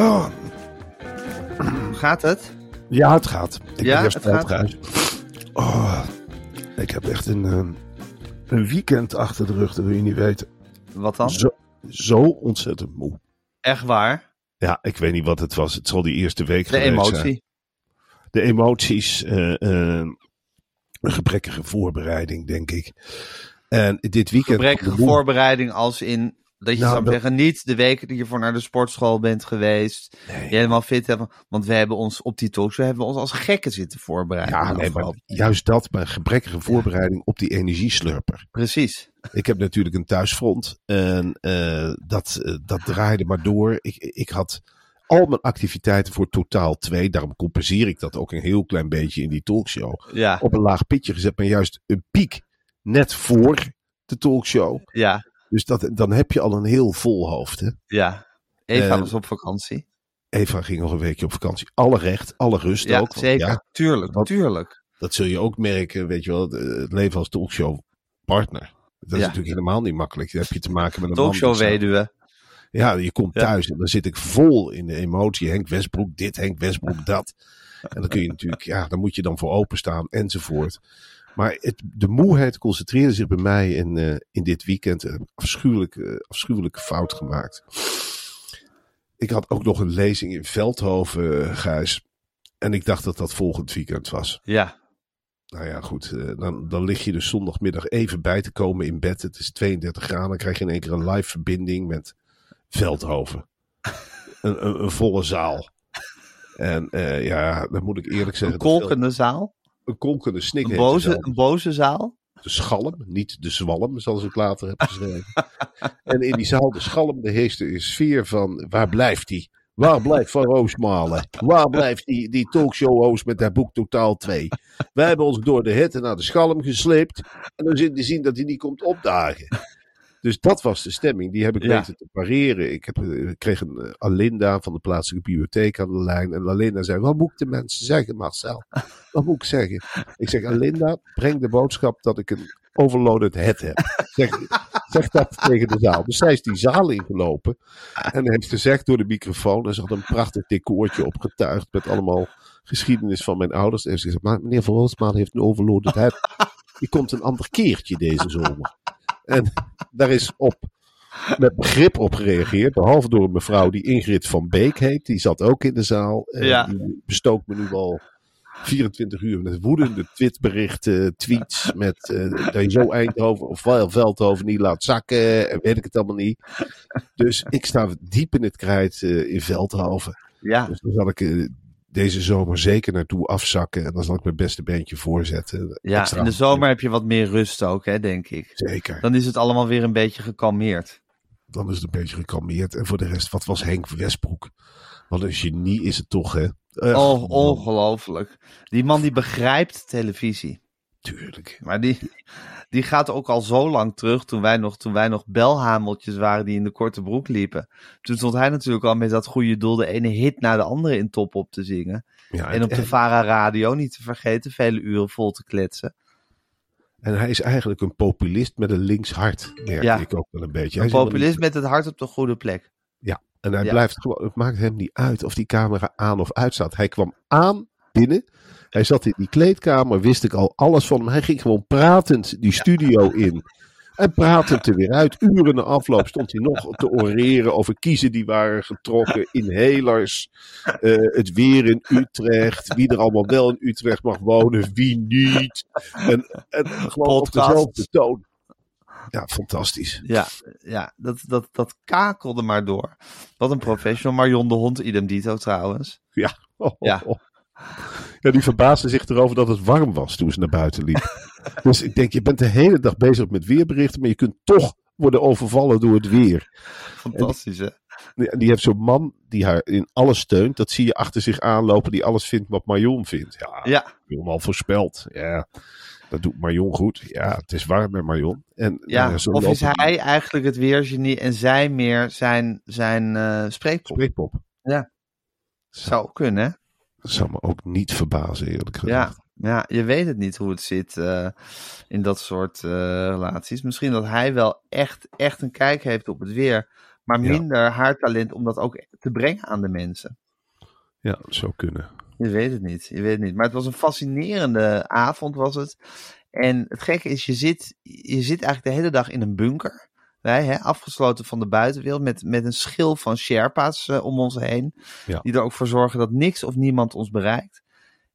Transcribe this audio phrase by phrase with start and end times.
[0.00, 0.26] Oh,
[1.92, 2.52] Gaat het?
[2.88, 3.60] ja, het gaat.
[3.76, 4.76] Ik Ja, ben het gaat.
[5.52, 6.04] Oh,
[6.76, 7.72] ik heb echt een, ehm,
[8.46, 10.46] een weekend achter de rug, dat wil je niet weten.
[10.92, 11.30] Wat dan?
[11.30, 11.50] Zo,
[11.88, 13.20] zo ontzettend moe.
[13.60, 14.30] Echt waar?
[14.56, 15.74] Ja, ik weet niet wat het was.
[15.74, 17.14] Het zal die eerste week De geweest zijn.
[17.16, 17.42] emotie.
[18.30, 20.06] De emoties, eh, eh,
[21.00, 22.92] een gebrekkige voorbereiding, denk ik.
[23.68, 24.54] En dit weekend...
[24.56, 28.26] Gebrekkige voorbereiding als in dat je Nou, zou dat- zeggen, niet de weken die je
[28.26, 30.16] voor naar de sportschool bent geweest.
[30.28, 30.42] Nee.
[30.50, 31.28] Je helemaal fit hebben.
[31.48, 34.54] Want we hebben ons op die talkshow hebben we ons als gekken zitten voorbereiden.
[34.58, 38.46] Ja, nee, maar juist dat, maar gebrekkige voorbereiding op die energieslurper.
[38.50, 39.10] Precies.
[39.32, 43.78] Ik heb natuurlijk een thuisfront en eh, dat, eh, dat draaide maar door.
[43.80, 44.60] Ik, ik had
[45.06, 47.10] al mijn activiteiten voor totaal twee.
[47.10, 50.00] Daarom compenseer ik dat ook een heel klein beetje in die talkshow.
[50.12, 52.40] Ja, Op een laag pitje gezet, maar juist een piek
[52.82, 53.56] net voor
[54.04, 54.80] de talkshow.
[54.92, 57.60] ja, Dus dat, dan heb je al een heel vol hoofd.
[57.60, 57.70] Hè?
[57.86, 58.26] ja.
[58.64, 59.86] Eva Eh, was op vakantie.
[60.28, 61.70] Eva ging nog een weekje op vakantie.
[61.74, 63.12] Alle recht, alle rust Ja, ook.
[63.12, 63.46] want zeker.
[63.46, 64.84] ja, tuurlijk, tuurlijk.
[64.98, 67.78] dat zul je ook merken, weet je wel, het leven als talkshow
[68.24, 68.74] partner.
[69.00, 70.32] Dat is natuurlijk helemaal niet makkelijk.
[70.32, 72.12] Dan heb je te maken met een Talkshow weduwe.
[72.70, 75.48] Ja, je komt thuis en dan zit ik vol in de emotie.
[75.50, 77.34] Henk Westbroek dit, Henk Westbroek dat.
[77.82, 80.80] En dan kun je natuurlijk, ja, dan moet je dan voor openstaan enzovoort.
[81.34, 85.02] Maar het, de moeheid concentreerde zich bij mij in, eh, in dit weekend.
[85.02, 87.64] Een afschuwelijke, afschuwelijke fout gemaakt.
[89.16, 92.06] Ik had ook nog een lezing in Veldhoven, eh, Gijs.
[92.58, 94.40] En ik dacht dat dat volgend weekend was.
[94.42, 94.78] Ja,
[95.48, 96.10] Nou ja, goed.
[96.12, 99.22] eh, dan, dan lig je dus zondagmiddag even bij te komen in bed.
[99.22, 100.28] Het is 32 graden.
[100.28, 102.14] Dan krijg je in één keer een live verbinding met
[102.68, 103.48] Veldhoven.
[104.42, 105.68] een, een, een volle zaal.
[106.56, 108.52] En eh, ja, dan moet ik eerlijk zeggen.
[108.52, 109.54] een kolkende zaal.
[109.84, 110.68] Een kolkende snik.
[110.68, 112.18] Een boze, een boze zaal.
[112.42, 115.24] De schalm, niet de zwalm, zoals ik later heb geschreven.
[116.02, 119.50] en in die zaal, de schalm, de heerste een sfeer van waar blijft die?
[119.80, 121.28] Waar blijft Van Roosmalen?
[121.30, 124.48] Waar blijft die, die talkshow-host met haar boek Totaal 2?
[124.92, 127.22] Wij hebben ons door de hitte naar de schalm gesleept.
[127.56, 129.48] En dan zit te zien dat hij niet komt opdagen.
[130.20, 131.32] Dus dat was de stemming.
[131.32, 131.68] Die heb ik Ja.
[131.68, 132.72] weten te pareren.
[132.72, 136.32] Ik, heb, eh, ik kreeg een eh, Alinda van de plaatselijke bibliotheek aan de lijn.
[136.32, 138.64] En Alinda zei, wat moet ik de mensen zeggen Marcel?
[139.12, 139.82] Wat moet ik zeggen?
[140.16, 143.78] Ik zeg, Alinda, breng de boodschap dat ik een overloaded head heb.
[144.10, 144.30] Zeg,
[144.86, 146.04] zeg dat tegen de zaal.
[146.04, 147.56] Dus zij is die zaal ingelopen.
[148.12, 149.66] En heeft gezegd door de microfoon.
[149.66, 151.66] En ze had een prachtig decoortje opgetuigd.
[151.70, 152.26] Met allemaal
[152.64, 153.84] geschiedenis van mijn ouders.
[153.86, 156.20] En ze gezegd, maar meneer Van Roosmaal heeft een overloaded head.
[156.78, 158.74] Die komt een ander keertje deze zomer.
[159.24, 159.52] En
[159.90, 160.58] daar is op
[161.38, 162.74] met begrip op gereageerd.
[162.74, 165.06] Behalve door een mevrouw die Ingrid van Beek heet.
[165.06, 166.24] Die zat ook in de zaal.
[166.26, 166.66] En Ja.
[166.66, 168.00] Die bestookt me nu al
[168.62, 171.72] 24 uur met woedende twitberichten, tweets.
[171.72, 175.50] Met eh, dat je zo Eindhoven of Veldhoven niet laat zakken.
[175.50, 176.38] En weet ik het allemaal niet.
[177.14, 180.18] Dus ik sta diep in het krijt eh, in Veldhoven.
[180.40, 181.46] Ja, Dus dan zal ik eh,
[181.90, 183.84] deze zomer zeker naartoe afzakken.
[183.84, 185.78] En dan zal ik mijn beste beentje voorzetten.
[185.82, 186.00] ja.
[186.00, 188.50] Extra in de zomer heb je wat meer rust ook, hè, denk ik.
[188.54, 189.00] Zeker.
[189.00, 191.02] Dan is het allemaal weer een beetje gekalmeerd.
[191.46, 192.74] Dan is het een beetje gekalmeerd.
[192.74, 194.50] En voor de rest, wat was Henk Westbroek?
[195.08, 196.48] Wat een genie is het toch, hè?
[196.74, 198.38] Oh, ongelooflijk.
[198.64, 200.60] Die man die begrijpt televisie.
[201.00, 201.58] Tuurlijk.
[201.62, 201.98] Maar die,
[202.68, 206.44] die gaat ook al zo lang terug toen wij, nog, toen wij nog belhameltjes waren
[206.44, 207.68] die in de korte broek liepen.
[208.00, 210.96] Toen stond hij natuurlijk al met dat goede doel de ene hit na de andere
[210.96, 212.04] in top op te zingen.
[212.30, 215.94] Ja, En op de Vara Radio, niet te vergeten, vele uren vol te kletsen.
[217.00, 219.96] en hij is eigenlijk een populist met een links hart, merk Ja.
[219.98, 220.80] ik ook wel een beetje.
[220.80, 222.70] Een Hij populist met het hart op de goede plek.
[222.98, 223.70] Ja, en hij Ja.
[223.70, 226.76] blijft gewoon, het maakt hem niet uit of die camera aan of uit staat.
[226.76, 228.24] Hij kwam aan binnen.
[228.70, 231.08] Hij zat in die kleedkamer, wist ik al alles van hem.
[231.08, 233.42] Hij ging gewoon pratend die studio in.
[233.94, 235.16] En pratend er weer uit.
[235.18, 239.28] Uren na afloop stond hij nog te oreren over kiezen die waren getrokken.
[239.32, 240.28] Inhalers.
[240.80, 242.74] eh, het weer in Utrecht.
[242.74, 244.70] Wie er allemaal wel in Utrecht mag wonen.
[244.74, 245.64] Wie niet.
[245.92, 247.34] En, en gewoon op Podcast.
[247.48, 248.24] dezelfde toon.
[249.10, 250.02] Ja, fantastisch.
[250.06, 250.26] Ja,
[250.58, 252.96] ja dat, dat, dat kakelde maar door.
[253.36, 254.16] Wat een professional.
[254.16, 256.00] Marion de Hond, idem dito trouwens.
[256.56, 257.02] Oh, Ja.
[257.06, 257.18] oh.
[258.20, 261.30] Ja, die verbaasde zich erover dat het warm was toen ze naar buiten liep.
[261.62, 264.74] dus ik denk, je bent de hele dag bezig met weerberichten, maar je kunt toch
[264.94, 266.48] worden overvallen door het weer.
[266.96, 267.68] Fantastisch, hè?
[268.14, 270.56] Die, die heeft zo'n man die haar in alles steunt.
[270.56, 273.36] Dat zie je achter zich aanlopen, die alles vindt wat Marion vindt.
[273.38, 275.06] Ja, Ja, al voorspeld.
[275.12, 275.48] Ja,
[276.08, 277.02] dat doet Marion goed.
[277.06, 278.44] Ja, het is warm met Marion.
[278.54, 279.08] En, ja.
[279.08, 283.96] of is lopen hij eigenlijk het weergenie en zij meer zijn, zijn eh spreekpop?
[283.96, 284.34] Spreekpop.
[284.62, 284.90] Ja.
[285.68, 286.50] Zou kunnen, hè?
[287.00, 289.16] Dat zou me ook niet verbazen, eerlijk gezegd.
[289.34, 291.28] Ja, ja, je weet het niet hoe het zit eh,
[291.88, 292.70] in dat soort eh,
[293.08, 293.62] relaties.
[293.62, 296.68] Misschien dat hij wel echt, echt een kijk heeft op het weer,
[297.04, 297.30] maar Ja.
[297.30, 300.18] minder haar talent om dat ook te brengen aan de mensen.
[301.00, 301.88] Ja, zou kunnen.
[302.18, 303.34] Je weet het niet, je weet het niet.
[303.34, 305.76] Maar het was een fascinerende avond, was het.
[306.30, 309.88] En het gekke is, je zit, je zit eigenlijk de hele dag in een bunker.
[310.20, 314.34] Wij, hè, afgesloten van de buitenwereld, met, met een schil van Sherpa's eh, om ons
[314.34, 314.74] heen.
[315.06, 315.20] Ja.
[315.22, 317.62] Die er ook voor zorgen dat niks of niemand ons bereikt.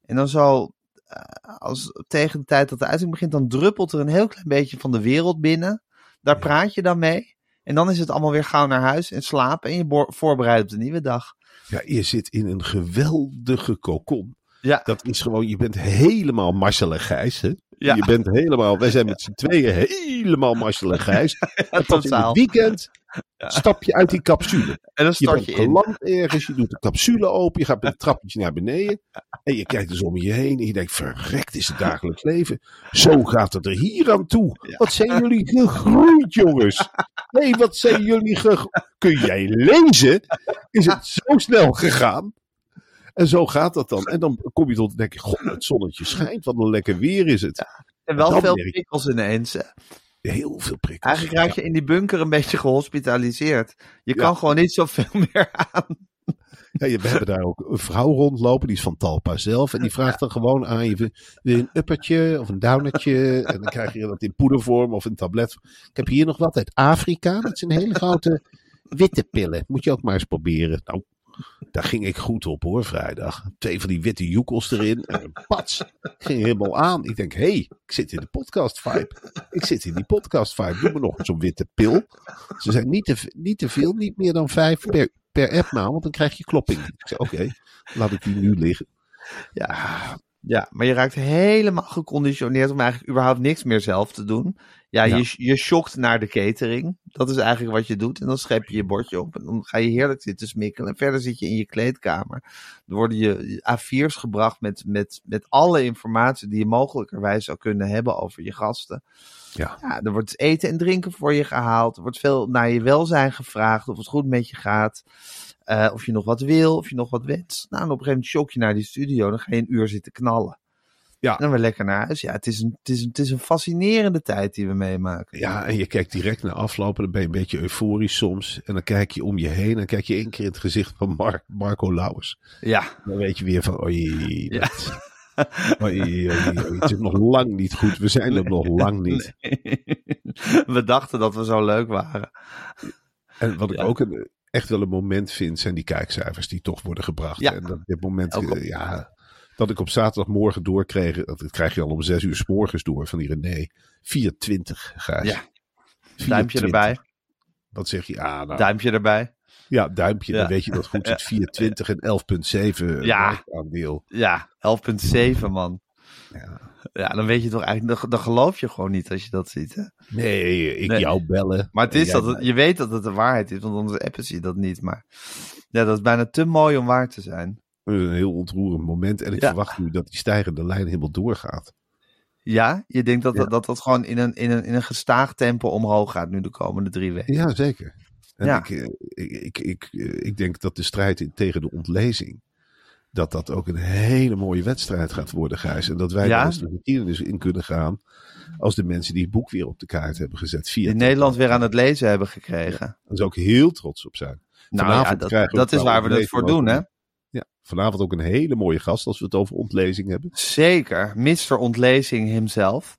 [0.04, 0.70] En dan zo,
[1.04, 1.20] eh,
[1.58, 4.78] als, tegen de tijd dat de uitzending begint, dan druppelt er een heel klein beetje
[4.78, 5.82] van de wereld binnen.
[6.20, 7.34] Daar praat je dan mee.
[7.62, 10.68] En dan is het allemaal weer gauw naar huis en slapen en je voorbereidt op
[10.68, 11.34] de nieuwe dag.
[11.68, 14.36] Ja, je zit in een geweldige kokon.
[14.60, 17.40] Ja, Dat is gewoon, je bent helemaal Marcel en Gijs.
[17.40, 17.52] Hè?
[17.78, 17.94] Ja.
[17.94, 21.38] Je bent helemaal, wij zijn met z'n tweeën helemaal Marcel en Gijs.
[21.70, 22.90] En pas in het weekend
[23.36, 24.78] stap je uit die capsule.
[24.94, 25.56] En dan Je bent je in.
[25.58, 29.00] geland ergens, je doet de capsule open, je gaat met een trappetje naar beneden.
[29.42, 32.58] En je kijkt dus om je heen en je denkt, verrekt is het dagelijks leven.
[32.90, 34.74] Zo gaat het er hier aan toe.
[34.76, 36.88] Wat zijn jullie gegroeid, jongens.
[37.30, 38.84] Nee, wat zijn jullie gegroeid.
[38.98, 40.20] Kun jij lezen?
[40.70, 42.32] Is het zo snel gegaan?
[43.16, 44.04] En zo gaat dat dan.
[44.04, 47.26] En dan kom je tot te denken, god, het zonnetje schijnt, wat een lekker weer
[47.26, 47.64] is het.
[48.04, 49.52] En wel veel je- prikkels ineens.
[49.52, 49.60] hè.
[50.20, 51.12] Heel veel prikkels.
[51.12, 53.74] Eigenlijk raak je in die bunker een beetje gehospitaliseerd.
[54.04, 54.22] Je Ja.
[54.22, 55.96] kan gewoon niet zoveel meer aan.
[56.72, 59.74] Ja, je- we hebben daar ook een vrouw rondlopen, die is van Talpa zelf.
[59.74, 61.10] En die vraagt dan gewoon aan je, wil
[61.42, 63.14] je een uppertje of een downertje?
[63.46, 65.52] En dan krijg je dat in poedervorm of in tablet.
[65.62, 67.40] Ik heb hier nog wat uit Afrika.
[67.40, 68.42] Dat zijn hele grote
[68.82, 69.64] witte pillen.
[69.66, 70.80] Moet je ook maar eens proberen.
[70.84, 71.02] Nou,
[71.70, 73.44] daar ging ik goed op hoor, vrijdag.
[73.58, 75.02] Twee van die witte joekels erin.
[75.02, 75.84] En pats.
[76.18, 77.04] Ging helemaal aan.
[77.04, 79.10] Ik denk, hé, hey, ik zit in de podcast vibe.
[79.50, 80.78] Ik zit in die podcast vibe.
[80.80, 82.06] Doe me nog zo'n witte pil.
[82.58, 86.02] Ze zijn niet te, niet te veel, niet meer dan vijf per, per app want
[86.02, 86.78] dan krijg je klopping.
[86.78, 87.52] Ik zei, oké,
[87.94, 88.86] laat ik die nu liggen.
[89.52, 90.18] Ja.
[90.46, 94.56] Ja, maar je raakt helemaal geconditioneerd om eigenlijk überhaupt niks meer zelf te doen.
[94.90, 95.16] Ja, Ja.
[95.16, 96.96] Je, je shockt naar de catering.
[97.04, 98.20] Dat is eigenlijk wat je doet.
[98.20, 99.36] En dan schep je je bordje op.
[99.36, 100.90] En dan ga je heerlijk zitten smikkelen.
[100.90, 102.42] En verder zit je in je kleedkamer.
[102.86, 107.88] Er worden je A4's gebracht met, met, met alle informatie die je mogelijkerwijs zou kunnen
[107.88, 109.02] hebben over je gasten.
[109.52, 109.78] Ja.
[109.80, 111.96] Ja, er wordt eten en drinken voor je gehaald.
[111.96, 113.88] Er wordt veel naar je welzijn gevraagd.
[113.88, 115.04] Of het goed met je gaat.
[115.66, 116.76] Eh, of je nog wat wil.
[116.76, 117.66] Of je nog wat wenst.
[117.70, 119.30] Nou, en op een gegeven moment shock je naar die studio.
[119.30, 120.58] Dan ga je een uur zitten knallen.
[121.18, 121.32] Ja.
[121.32, 122.20] En dan weer lekker naar huis.
[122.20, 125.38] Ja, het is, een, het, is een, het is een fascinerende tijd die we meemaken.
[125.38, 128.60] Ja, en je kijkt direct naar aflopen, dan ben je een beetje euforisch soms.
[128.64, 130.60] En dan kijk je om je heen en dan kijk je één keer in het
[130.60, 132.38] gezicht van Mar Marco Lauwers.
[132.60, 134.98] Ja, Dan weet je weer van, oei, dat,
[135.82, 137.98] oei, oei, oei, het is nog lang niet goed.
[137.98, 139.32] We zijn er nog lang niet.
[140.76, 142.30] we dachten dat we zo leuk waren.
[143.38, 143.84] En wat ik Ja.
[143.84, 147.40] ook een, echt wel een moment vind, zijn die kijkcijfers die toch worden gebracht.
[147.40, 147.52] Ja.
[147.54, 149.10] En dat dit moment, op- eh, ja,
[149.56, 153.06] dat ik op zaterdagmorgen doorkreeg, dat krijg je al om zes uur s morgens door
[153.06, 153.66] van die René.
[154.02, 155.28] 420, Gijs.
[155.28, 155.40] Ja.
[156.26, 156.62] Duimpje 420.
[156.62, 156.98] erbij.
[157.68, 158.20] Wat zeg je?
[158.22, 159.34] Ah, nou, Duimpje erbij.
[159.68, 160.32] ja, duimpje.
[160.32, 160.38] Ja.
[160.38, 161.22] Dan weet je dat goed zit.
[161.22, 163.42] 420 en 11,7 Ja.
[163.54, 164.02] aandeel.
[164.06, 165.80] Ja, 11,7 man.
[166.32, 166.60] Ja.
[167.02, 169.48] Ja, dan weet je toch eigenlijk, dan, dan geloof je gewoon niet als je dat
[169.48, 169.74] ziet.
[169.74, 169.82] Hè?
[170.08, 171.00] Nee, ik Nee.
[171.00, 171.68] jou bellen.
[171.72, 174.24] Maar het is dat het, je weet dat het de waarheid is, want anders appen
[174.26, 174.80] je dat niet.
[174.82, 175.04] Maar
[175.68, 177.60] Ja, dat is bijna te mooi om waar te zijn.
[177.84, 179.22] Een heel ontroerend moment.
[179.22, 179.46] En ik Ja.
[179.46, 181.72] verwacht nu dat die stijgende lijn helemaal doorgaat.
[182.42, 183.40] Ja, je denkt dat Ja.
[183.40, 186.40] dat, dat, dat gewoon in een, in, een, in een gestaag tempo omhoog gaat nu
[186.40, 187.34] de komende drie weken.
[187.34, 187.94] Ja, zeker.
[188.36, 188.58] En Ja.
[188.58, 192.40] Ik, eh, ik, ik, ik, eh, ik denk dat de strijd tegen de ontlezing,
[193.16, 195.88] dat dat ook een hele mooie wedstrijd gaat worden, Gijs.
[195.88, 196.36] En dat wij Ja?
[196.36, 198.00] daar eens de geschiedenis in kunnen gaan
[198.58, 200.70] als de mensen die het boek weer op de kaart hebben gezet.
[200.70, 202.98] Via In Nederland weer aan het lezen hebben gekregen.
[203.04, 204.40] Daar zou ik heel trots op zijn.
[204.68, 206.80] Nou ja, dat, dat is waar we het voor doen, hè?
[207.30, 210.30] Ja, vanavond ook een hele mooie gast als we het over ontlezing hebben.
[210.32, 211.12] Zeker.
[211.16, 211.56] Mr.
[211.56, 212.98] Ontlezing himself.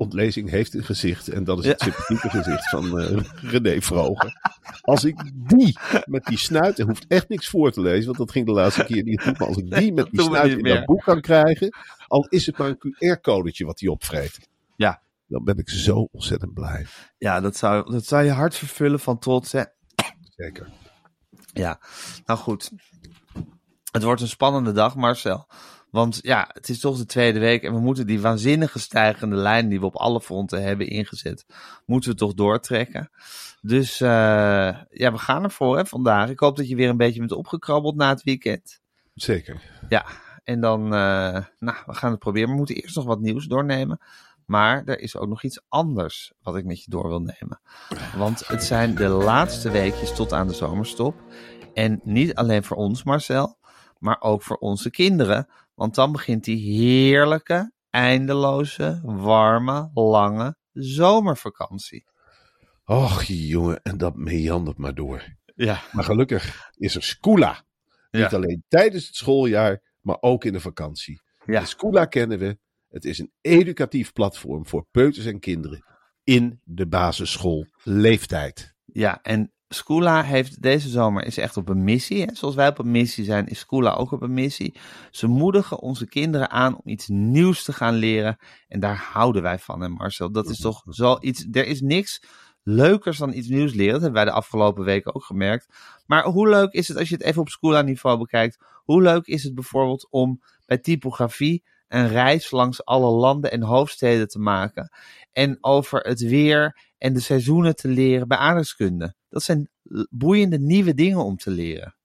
[0.00, 1.70] Ontlezing heeft een gezicht en dat is Ja.
[1.70, 4.32] het sympathieke gezicht van eh, René Vroger.
[4.80, 8.30] Als ik die met die snuit, er hoeft echt niks voor te lezen, want dat
[8.30, 10.84] ging de laatste keer niet goed, maar als ik die met die snuit in dat
[10.84, 11.76] boek kan krijgen,
[12.06, 14.48] al is het maar een QR-codetje wat hij opvreet.
[14.76, 15.02] Ja.
[15.26, 16.86] Dan ben ik zo ontzettend blij.
[17.18, 19.62] Ja, dat zou, dat zou je hart vervullen van trots, hè?
[20.36, 20.68] Zeker.
[21.52, 21.80] Ja,
[22.24, 22.70] nou goed.
[23.92, 25.46] Het wordt een spannende dag, Marcel.
[25.90, 29.68] Want ja, het is toch de tweede week en we moeten die waanzinnige stijgende lijn
[29.68, 31.46] die we op alle fronten hebben ingezet,
[31.86, 33.10] moeten we toch doortrekken.
[33.60, 34.08] Dus eh,
[34.90, 36.30] ja, we gaan ervoor hè, vandaag.
[36.30, 38.80] Ik hoop dat je weer een beetje bent opgekrabbeld na het weekend.
[39.14, 39.62] Zeker.
[39.88, 40.06] Ja,
[40.44, 42.48] en dan, eh, nou, we gaan het proberen.
[42.48, 44.00] We moeten eerst nog wat nieuws doornemen.
[44.48, 47.60] Maar er is ook nog iets anders wat ik met je door wil nemen.
[48.16, 51.14] Want het zijn de laatste weekjes tot aan de zomerstop.
[51.74, 53.58] En niet alleen voor ons, Marcel,
[53.98, 55.48] maar ook voor onze kinderen.
[55.78, 62.04] Want dan begint die heerlijke, eindeloze, warme, lange zomervakantie.
[62.84, 65.36] Och jongen, en dat meandert maar door.
[65.54, 67.64] Ja, Maar gelukkig is er Scula.
[68.10, 68.22] Ja.
[68.22, 71.20] Niet alleen tijdens het schooljaar, maar ook in de vakantie.
[71.44, 71.60] Ja.
[71.60, 72.58] En Scula kennen we.
[72.88, 75.84] Het is een educatief platform voor peuters en kinderen
[76.24, 78.74] in de basisschoolleeftijd.
[78.84, 82.22] Ja, en Scula heeft deze zomer is echt op een missie.
[82.22, 82.34] Hè?
[82.34, 84.74] Zoals wij op een missie zijn, is Scula ook op een missie.
[85.10, 88.36] Ze moedigen onze kinderen aan om iets nieuws te gaan leren.
[88.68, 90.32] En daar houden wij van, hè Marcel.
[90.32, 91.46] Dat is toch zoiets.
[91.50, 92.22] Er is niks
[92.62, 93.92] leukers dan iets nieuws leren.
[93.92, 95.66] Dat hebben wij de afgelopen weken ook gemerkt.
[96.06, 98.64] Maar hoe leuk is het als je het even op Scula niveau bekijkt?
[98.84, 104.28] Hoe leuk is het bijvoorbeeld om bij typografie een reis langs alle landen en hoofdsteden
[104.28, 104.92] te maken?
[105.32, 109.16] En over het weer en de seizoenen te leren bij aardrijkskunde.
[109.28, 109.70] Dat zijn
[110.10, 111.96] boeiende nieuwe dingen om te leren.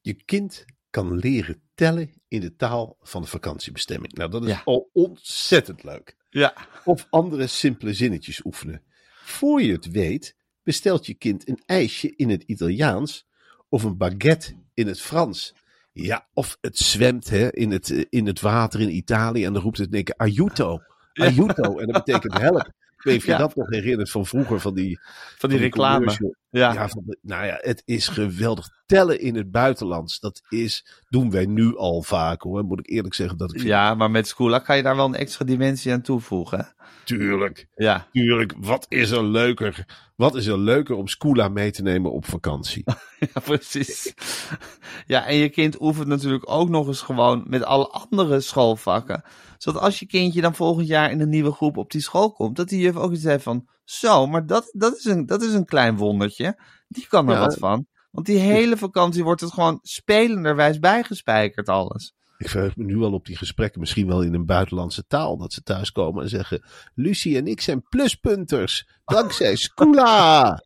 [0.00, 4.12] Je kind kan leren tellen in de taal van de vakantiebestemming.
[4.12, 4.62] Nou, dat is Ja.
[4.64, 6.16] al ontzettend leuk.
[6.30, 6.54] Ja.
[6.84, 8.82] Of andere simpele zinnetjes oefenen.
[9.22, 13.26] Voor je het weet, bestelt je kind een ijsje in het Italiaans
[13.68, 15.54] of een baguette in het Frans.
[15.92, 19.62] Ja, of het zwemt hè, in, het, eh, in het water in Italië en dan
[19.62, 20.80] roept het keer aiuto.
[21.12, 21.78] Aiuto.
[21.78, 22.66] En dat betekent help.
[22.96, 23.38] Ik weet niet of je Ja.
[23.38, 24.98] dat nog herinnert van vroeger, van die,
[25.38, 25.96] Van die reclame.
[25.96, 26.34] commercial.
[26.56, 26.72] Ja.
[26.72, 28.68] Ja, van de- nou ja, het is geweldig.
[28.86, 32.64] Tellen in het buitenlands, dat is, doen wij nu al vaak hoor.
[32.64, 35.14] Moet ik eerlijk zeggen dat ik ja, maar met Scula kan je daar wel een
[35.14, 36.58] extra dimensie aan toevoegen.
[36.58, 36.64] hè?
[37.04, 38.06] tuurlijk, Ja.
[38.12, 39.86] tuurlijk, wat is er leuker?
[40.16, 42.84] Wat is er leuker om Scula mee te nemen op vakantie?
[43.34, 44.14] ja, precies.
[45.06, 49.22] Ja, en je kind oefent natuurlijk ook nog eens gewoon met alle andere schoolvakken.
[49.58, 52.56] Zodat als je kindje dan volgend jaar in een nieuwe groep op die school komt,
[52.56, 55.52] dat die juf ook iets heeft van, zo, maar dat, dat, is, een, dat is
[55.52, 56.58] een klein wondertje.
[56.88, 57.40] Die kan er Ja.
[57.40, 57.86] wat van.
[58.10, 62.14] Want die hele vakantie wordt het gewoon spelenderwijs bijgespijkerd alles.
[62.38, 65.36] Ik verheug me nu al op die gesprekken, misschien wel in een buitenlandse taal.
[65.36, 66.62] Dat ze thuiskomen en zeggen:
[66.94, 68.88] Lucie en ik zijn pluspunters.
[69.04, 70.62] Dankzij Scula.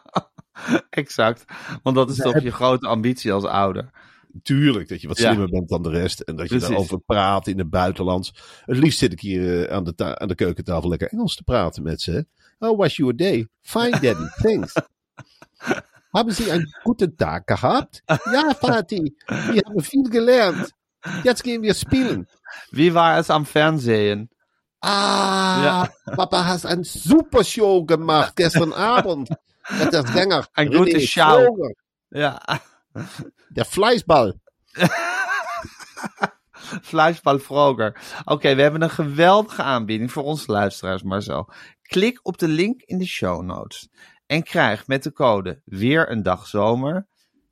[0.90, 1.44] Exact.
[1.82, 3.90] Want dat is toch je grote ambitie als ouder.
[4.42, 5.26] Tuurlijk dat je wat Ja.
[5.28, 6.20] slimmer bent dan de rest.
[6.20, 6.68] En dat je Precies.
[6.68, 8.32] daarover praat in het buitenlands.
[8.64, 11.82] Het liefst zit ik hier eh, aan, de aan de keukentafel lekker Engels te praten
[11.82, 12.26] met ze.
[12.60, 13.46] How was your day?
[13.62, 14.26] Fine, daddy.
[14.42, 14.74] Thanks.
[16.14, 18.02] Haben Sie einen guten Tag gehabt?
[18.32, 19.14] Ja, Vati.
[19.52, 20.70] Wir haben viel gelernt.
[21.24, 22.26] Jetzt gehen wir spielen.
[22.72, 24.28] Wie war es am Fernsehen?
[24.80, 25.62] Ah,
[26.06, 26.14] Ja.
[26.16, 29.30] Papa hast eine super Show gemacht gestern Abend.
[29.78, 30.46] Mit der Sänger.
[30.54, 31.68] Ein gute René Show.
[32.10, 32.40] Ja,
[33.50, 34.34] Der Fleischball.
[36.82, 37.94] Fleischbal Vroger.
[38.24, 41.48] Oké, we hebben een geweldige aanbieding voor onze luisteraars, Marcel.
[41.90, 43.88] Klik op de link in de show notes.
[44.26, 47.06] En krijg met de code weer een dag zomer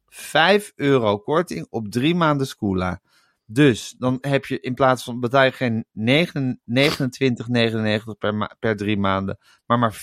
[0.07, 3.01] 5 euro korting op drie maanden Scula.
[3.45, 6.01] Dus dan heb je in plaats van betaal je geen 29,99
[8.19, 9.99] per, ma- per drie maanden, maar maar 24,99,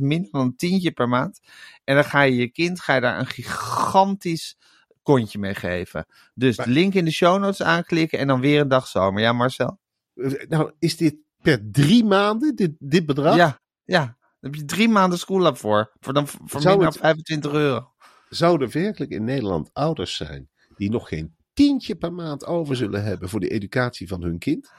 [0.00, 1.40] minder dan een tientje per maand.
[1.84, 4.56] En dan ga je je kind ga je daar een gigantisch
[5.02, 6.06] kontje mee geven.
[6.34, 9.22] Dus de link in de show notes aanklikken en dan weer een dag zomer.
[9.22, 9.78] Ja, Marcel?
[10.14, 13.36] Eh, Nou, is dit per drie maanden, dit, dit bedrag?
[13.36, 13.98] Ja, ja.
[14.04, 15.92] Daar heb je drie maanden Scula voor.
[16.00, 17.92] Voor dan voor Zou minder het- dan 25 euro.
[18.28, 23.28] Zouden werkelijk in Nederland ouders zijn die nog geen tientje per maand over zullen hebben
[23.28, 24.70] voor de educatie van hun kind?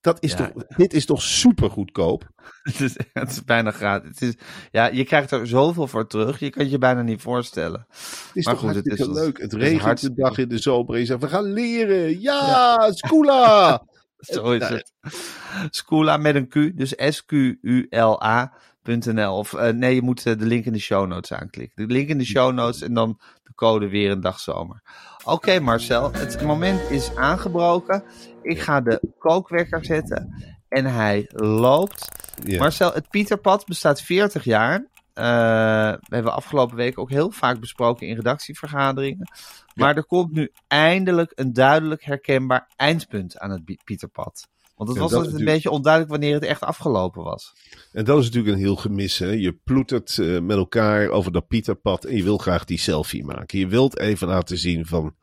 [0.00, 0.36] Dat is Ja.
[0.52, 2.28] toch, dit is toch super goedkoop?
[2.62, 4.08] Het is, het is bijna gratis.
[4.08, 4.34] Het is,
[4.70, 6.38] ja, je krijgt er zoveel voor terug.
[6.38, 7.86] Je kan het je bijna niet voorstellen.
[7.88, 9.38] Het is Maar toch goed, het is- leuk.
[9.40, 12.20] Het regent de dag in de zomer en je zegt, we gaan leren.
[12.20, 13.82] Ja, Skoola!
[14.34, 14.92] Zo is het.
[15.70, 18.46] Skoola met een Q, dus S-Q-U-L-A.nl.
[19.36, 21.86] Of eh, nee, je moet eh, de link in de show notes aanklikken.
[21.86, 24.82] De link in de show notes en dan de code weer een dag zomer.
[25.24, 28.04] Oké Marcel, het moment is aangebroken.
[28.42, 32.08] Ik ga de kookwekker zetten en hij loopt.
[32.58, 34.86] Marcel, het Pieterpad bestaat 40 jaar.
[35.16, 35.24] Eh,
[36.00, 39.28] we hebben afgelopen week ook heel vaak besproken in redactievergaderingen.
[39.74, 44.48] Maar er komt nu eindelijk een duidelijk herkenbaar eindpunt aan het Pieterpad.
[44.74, 47.52] Want het was altijd een natuurlijk- beetje onduidelijk wanneer het echt afgelopen was.
[47.92, 49.18] En dat is natuurlijk een heel gemis.
[49.18, 49.30] Hè?
[49.30, 53.58] Je ploetert eh, met elkaar over dat Pieterpad en je wil graag die selfie maken.
[53.58, 55.14] Je wilt even laten zien van,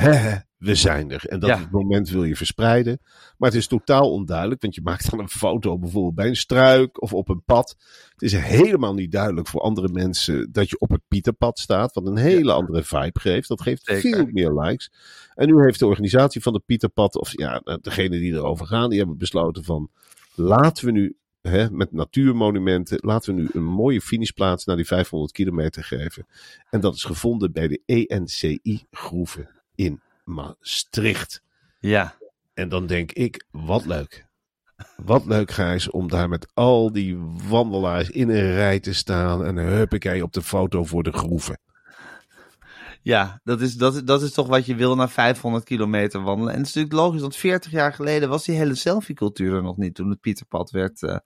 [0.00, 1.24] hè, we zijn er.
[1.26, 1.68] En dat Ja.
[1.70, 3.00] moment wil je verspreiden.
[3.38, 7.02] Maar het is totaal onduidelijk, want je maakt dan een foto bijvoorbeeld bij een struik
[7.02, 7.76] of op een pad.
[8.12, 12.06] Het is helemaal niet duidelijk voor andere mensen dat je op het Pieterpad staat, wat
[12.06, 13.48] een hele andere vibe geeft.
[13.48, 14.00] Dat geeft Zeker.
[14.16, 14.92] veel meer likes.
[15.34, 18.98] En nu heeft de organisatie van het Pieterpad, of ja, degene die erover gaan, die
[18.98, 19.90] hebben besloten van,
[20.34, 25.32] laten we nu hè, met natuurmonumenten, laten we nu een mooie finishplaats naar die 500
[25.32, 26.26] kilometer geven.
[26.70, 31.42] En dat is gevonden bij de ENCI-groeven in Maastricht.
[31.78, 32.14] Ja,
[32.54, 34.24] En dan denk ik, wat leuk.
[34.96, 37.18] Wat leuk, Gijs, om daar met al die
[37.48, 39.44] wandelaars in een rij te staan.
[39.44, 41.58] En huppakee op de foto voor de groeven.
[43.02, 46.52] ja dat, is, dat, is- dat is toch wat je wil na 500 kilometer wandelen.
[46.52, 49.76] En het is natuurlijk logisch, want 40 jaar geleden was die hele selfie-cultuur er nog
[49.76, 49.94] niet.
[49.94, 51.18] Toen het Pieterpad werd, eh,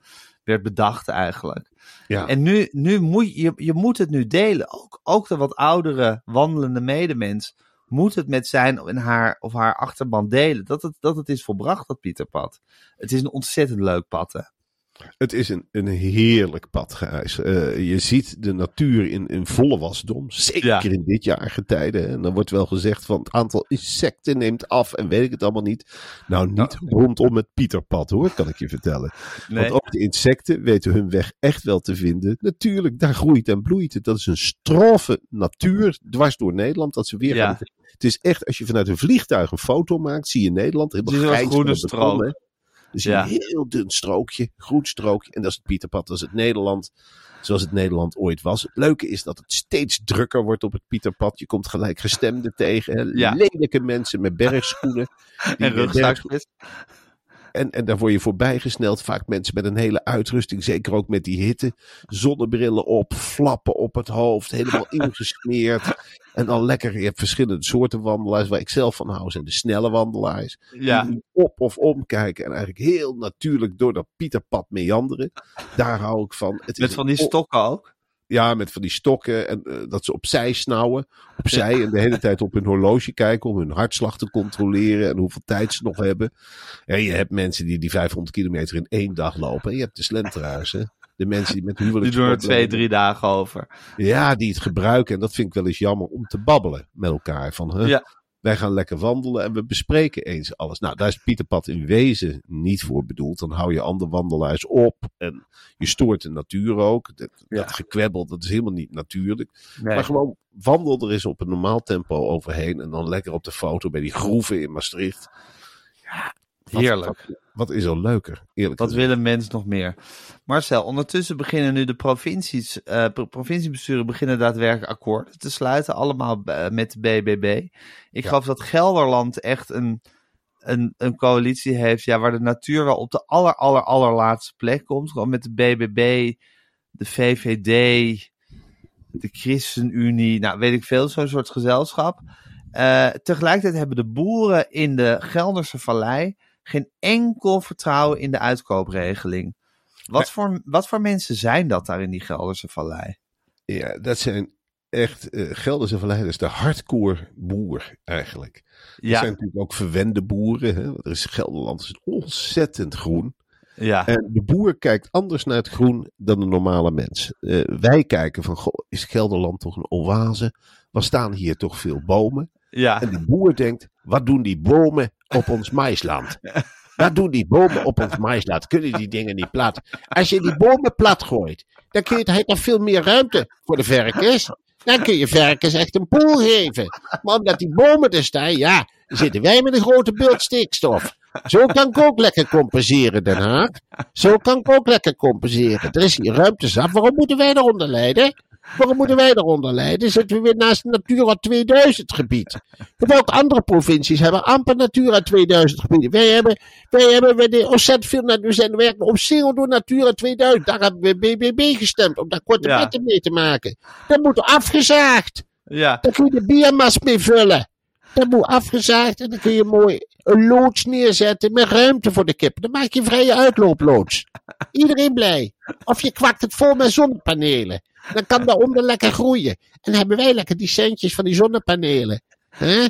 [0.45, 1.71] werd bedacht eigenlijk.
[2.07, 4.73] Ja, En nu, nu moet je, je moet het nu delen.
[4.73, 7.57] Ook, ook de wat oudere wandelende medemens
[7.91, 10.65] moet het met zijn en haar of haar achterban delen.
[10.65, 12.61] Dat het, dat het is volbracht, dat Pieterpad.
[12.97, 14.43] Het is een ontzettend leuk pad, hè?
[15.19, 17.39] Het is een, een heerlijk pad, Gijs.
[17.41, 20.31] Eh, je ziet de natuur in, in volle wasdom.
[20.31, 20.83] Zeker Ja.
[20.83, 22.01] in dit jaargetijde.
[22.07, 25.43] En dan wordt wel gezegd van het aantal insecten neemt af en weet ik het
[25.43, 25.91] allemaal niet.
[26.27, 29.13] Nou, niet rondom het Pieterpad hoor, kan ik je vertellen.
[29.49, 32.37] Want ook de insecten weten hun weg echt wel te vinden.
[32.41, 34.05] Natuurlijk, daar groeit en bloeit het.
[34.05, 36.95] Dat is een straffe natuur dwars door Nederland.
[36.95, 37.47] Dat ze weer Ja.
[37.47, 37.57] gaan.
[37.83, 40.93] Het is echt, als je vanuit een vliegtuig een foto maakt, zie je Nederland.
[40.93, 42.35] Het Helemaal is een groene
[42.93, 43.23] Dus Ja.
[43.23, 45.33] een heel dun strookje, groen strookje.
[45.33, 46.91] En dat is het Pieterpad, dat is het Nederland.
[47.41, 48.63] Zoals het Nederland ooit was.
[48.63, 51.39] Het leuke is dat het steeds drukker wordt op het Pieterpad.
[51.39, 53.17] Je komt gelijk gestemden tegen.
[53.19, 53.35] Ja.
[53.35, 55.09] Lelijke mensen met bergschoenen.
[55.59, 56.47] en rugzakjes.
[57.53, 59.03] En, en daar word je voorbij gesneld.
[59.03, 60.65] Vaak mensen met een hele uitrusting.
[60.65, 61.73] Zeker ook met die hitte.
[62.07, 64.51] Zonnebrillen op, flappen op het hoofd.
[64.51, 65.95] Helemaal ingesmeerd.
[66.35, 66.99] En dan lekker.
[66.99, 68.49] Je hebt verschillende soorten wandelaars.
[68.49, 70.59] Waar ik zelf van hou zijn de snelle wandelaars.
[70.79, 72.45] Ja, Die op of omkijken.
[72.45, 75.33] En eigenlijk heel natuurlijk door dat Pieterpad meanderen.
[75.77, 76.63] Daar hou ik van.
[76.65, 77.99] Het is met van die stokken ook.
[78.31, 79.49] Ja, met van die stokken.
[79.49, 81.07] En eh, dat ze opzij snauwen.
[81.37, 83.51] Opzij en de hele tijd op hun horloge kijken.
[83.51, 85.11] Om hun hartslag te controleren.
[85.11, 86.33] En hoeveel tijd ze nog hebben.
[86.85, 89.71] En je hebt mensen die die 500 kilometer in één dag lopen.
[89.71, 90.73] En je hebt de slenteraars.
[90.73, 90.83] Hè?
[91.17, 92.13] De mensen die met Die huwelijk.
[92.13, 93.67] doen er twee, drie dagen over.
[93.97, 95.15] Ja, die het gebruiken.
[95.15, 97.53] En dat vind ik wel eens jammer om te babbelen met elkaar.
[97.55, 98.05] Van, hè, Ja.
[98.41, 100.79] Wij gaan lekker wandelen en we bespreken eens alles.
[100.79, 103.39] Nou, daar is Pieterpad in wezen niet voor bedoeld.
[103.39, 104.97] Dan hou je andere wandelaars op.
[105.17, 107.17] En je stoort de natuur ook.
[107.17, 107.57] Dat, Ja.
[107.57, 109.51] dat gekwebbel, dat is helemaal niet natuurlijk.
[109.83, 109.95] Nee.
[109.95, 112.81] Maar gewoon wandel er eens op een normaal tempo overheen.
[112.81, 115.29] En dan lekker op de foto bij die groeven in Maastricht.
[116.03, 116.35] Ja,
[116.71, 117.40] Heerlijk.
[117.53, 119.07] Wat, is er leuker, eerlijk Wat gezegd.
[119.07, 119.95] wil een mens nog meer?
[120.45, 125.95] Marcel, ondertussen beginnen nu de provincies, eh, pro- provinciebesturen beginnen daadwerkelijk akkoorden te sluiten.
[125.95, 127.67] Allemaal eh, met de BBB.
[128.11, 128.29] Ik Ja.
[128.29, 130.01] geloof dat Gelderland echt een,
[130.59, 134.85] een, een coalitie heeft ja, waar de natuur wel op de aller, aller, allerlaatste plek
[134.85, 135.11] komt.
[135.11, 136.33] Gewoon met de BBB,
[136.91, 137.65] de VVD,
[139.11, 142.21] de ChristenUnie, nou weet ik veel, zo'n soort gezelschap.
[142.71, 146.37] Eh, tegelijkertijd hebben de boeren in de Gelderse Vallei
[146.71, 149.57] geen enkel vertrouwen in de uitkoopregeling.
[150.07, 153.17] Wat, voor, wat voor mensen zijn dat daar in die Gelderse Vallei?
[153.65, 154.53] Ja, dat zijn
[154.89, 156.39] echt eh Gelderse verleiders.
[156.39, 158.63] De hardcore boer eigenlijk.
[158.97, 160.75] Er Ja, zijn natuurlijk ook verwende boeren.
[160.75, 160.83] Hè?
[160.83, 163.35] Er is Gelderland is ontzettend groen.
[163.75, 167.33] ja, En de boer kijkt anders naar het groen dan de normale mens.
[167.41, 170.55] Eh, wij kijken van, goh, is Gelderland toch een oase?
[170.91, 172.51] Wat staan hier toch veel bomen?
[172.71, 176.39] Ja, En de boer denkt, wat doen die bomen op ons maisland?
[176.97, 178.67] Wat doen die bomen op ons maisland?
[178.67, 179.81] Kunnen die dingen niet plat?
[180.09, 183.77] Als je die bomen plat gooit, dan kun je, je toch veel meer ruimte voor
[183.77, 184.51] de varkens.
[184.85, 186.85] Dan kun je varkens echt een poel geven.
[187.23, 191.19] Maar omdat die bomen er staan, ja, zitten wij met een grote stikstof.
[191.45, 193.69] Zo kan ik ook lekker compenseren, Den Haag.
[194.13, 195.93] Zo kan ik ook lekker compenseren.
[195.93, 196.91] Er is hier ruimte zat.
[196.91, 198.35] Waarom moeten wij eronder lijden?
[198.77, 200.11] Waarom moeten wij eronder lijden?
[200.11, 202.59] Zitten we weer naast Natura 2000 gebied.
[202.97, 206.11] Welke andere provincies hebben amper Natura 2000 gebieden?
[206.11, 206.59] Wij hebben,
[206.91, 210.67] wij hebben wij de ontzettend veel, we zijn werken omsingeld door Natura 2000.
[210.67, 212.89] Daar hebben we BBB gestemd om daar korte Ja.
[213.03, 213.77] mee te maken.
[214.09, 215.43] Dat moet afgezaagd.
[215.65, 217.69] Ja, Daar kun je de biermast mee vullen.
[218.15, 222.35] Dat moet afgezaagd en dan kun je mooi een loods neerzetten met ruimte voor de
[222.35, 222.63] kippen.
[222.63, 224.25] Dan maak je vrije uitlooploods.
[224.71, 225.53] Iedereen blij.
[225.85, 227.83] Of je kwakt het vol met zonnepanelen.
[228.13, 229.51] Dan kan daaronder lekker groeien.
[229.73, 232.23] En dan hebben wij lekker die centjes van die zonnepanelen.
[232.49, 232.83] hè?